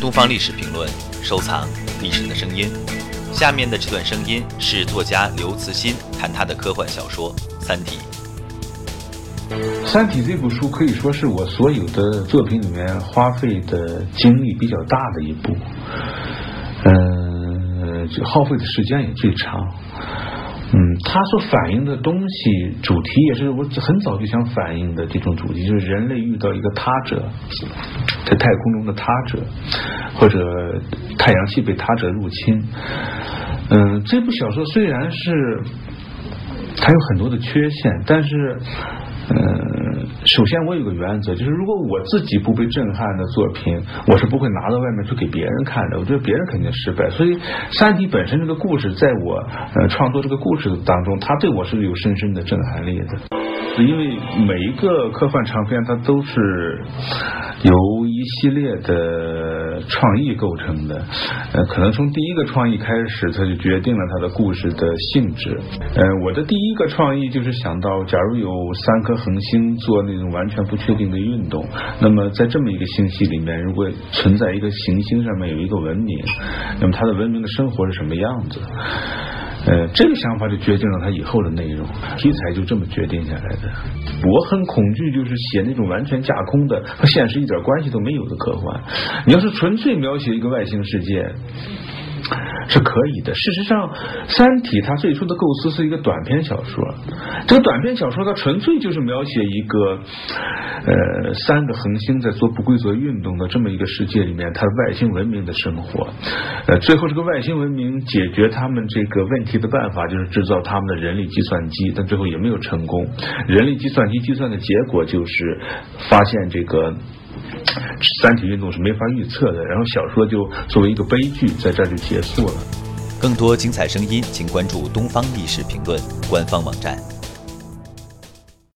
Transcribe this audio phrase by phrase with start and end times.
[0.00, 0.88] 东方历史评论，
[1.22, 1.68] 收藏
[2.00, 2.72] 历史的声音。
[3.32, 7.98] 下面的这段声音是作家刘慈欣谈他的科幻小说《三体》。
[9.86, 15.54] 《三体》这部书可以说是我所有的作品里面花费的精力比较大的一部，
[16.86, 19.52] 嗯，耗费的时间也最长。
[20.72, 27.22] 嗯，它所反映的东西主题也是我很早就想反映的这种主题，就是人类遇到一个他者，
[28.24, 29.38] 在太空中的他者，
[30.14, 30.80] 或者
[31.18, 32.62] 太阳系被他者入侵。
[33.70, 35.60] 嗯，这部小说虽然是
[36.76, 38.58] 它有很多的缺陷，但是。
[39.32, 46.00] 嗯，首先我有个原则，就是如果我自己不被震撼的作品，我是不会拿到外面去给别人看的。
[46.00, 47.08] 我觉得别人肯定失败。
[47.10, 47.36] 所以
[47.70, 53.06] 《三体》本身这个故事，在我呃创作这个故事当中，它对我是有深深的震撼力的。
[53.78, 56.82] 因为每一个科幻长片，它都是
[57.62, 57.72] 由
[58.06, 61.04] 一系列的创意构成的。
[61.52, 65.58] 呃，可能从第一个创意开始，它就决定了它的故事的性质。
[65.94, 71.64] 呃，我的第一个创意就是想到，假如有三颗恒星做那种完全不确定的运动，
[72.00, 76.18] 那么在这么一个星系里面，如果存在一个行星上面有一个文明，
[76.80, 78.60] 那么它的文明的生活是什么样子？
[79.66, 83.70] 呃，这个想法就决定了他以后的内容，题材就这么决定下来的。
[84.24, 88.82] 我很恐惧，就是写那种完全架空的、和现实一点关系都没有的科幻。
[89.26, 91.34] 你要是纯粹描写一个外星世界。
[92.68, 93.34] 是可以的。
[93.34, 93.88] 事实上，
[94.26, 96.82] 《三体》它最初的构思是一个短篇小说。
[97.46, 99.98] 这个短篇小说它纯粹就是描写一个
[100.86, 106.08] 呃三个恒星在做不规则运动的这么一个世界里面，它外星文明的生活。
[106.66, 113.08] 呃，最后这个外星文明解决他们这个问题的办法就是制造他们的人力计算机，但最后也没有成功。
[113.46, 115.60] 人力计算机计算的结果就是
[116.08, 116.94] 发现这个。
[118.22, 122.54] 三体运动是没法预测的，然后小说就作为一个悲剧，在这儿就结束了。
[123.20, 126.96] 更多精彩声音，请关注东方历史评论官方网站。